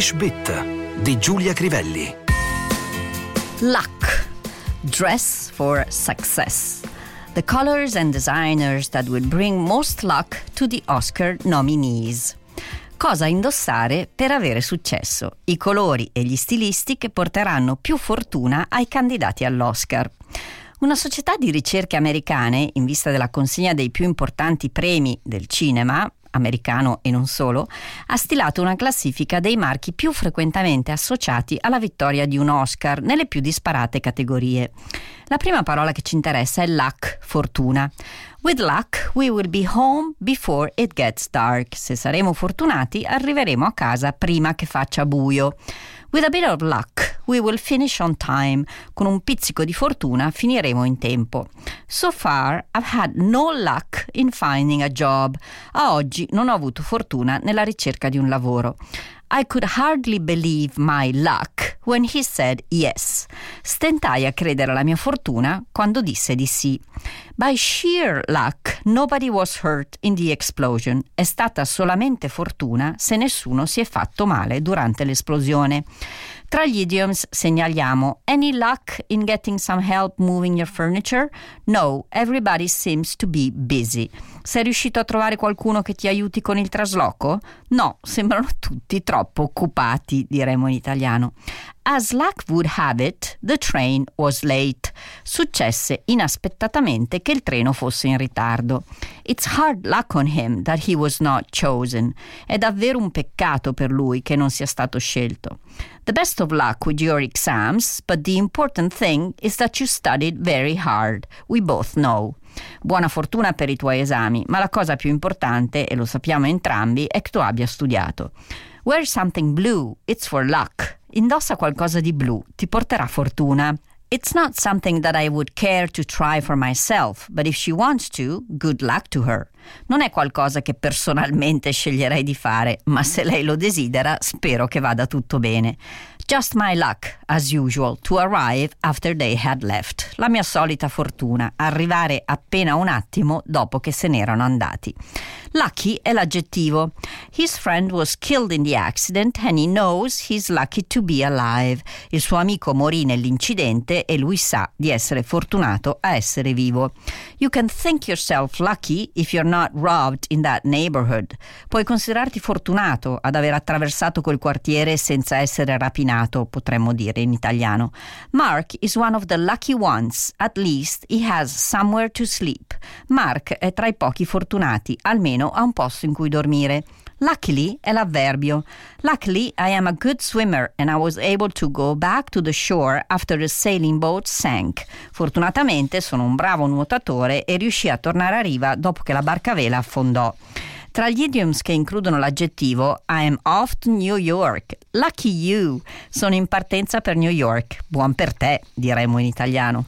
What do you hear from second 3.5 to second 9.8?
Luck. Dress for success. The colors and designers that will bring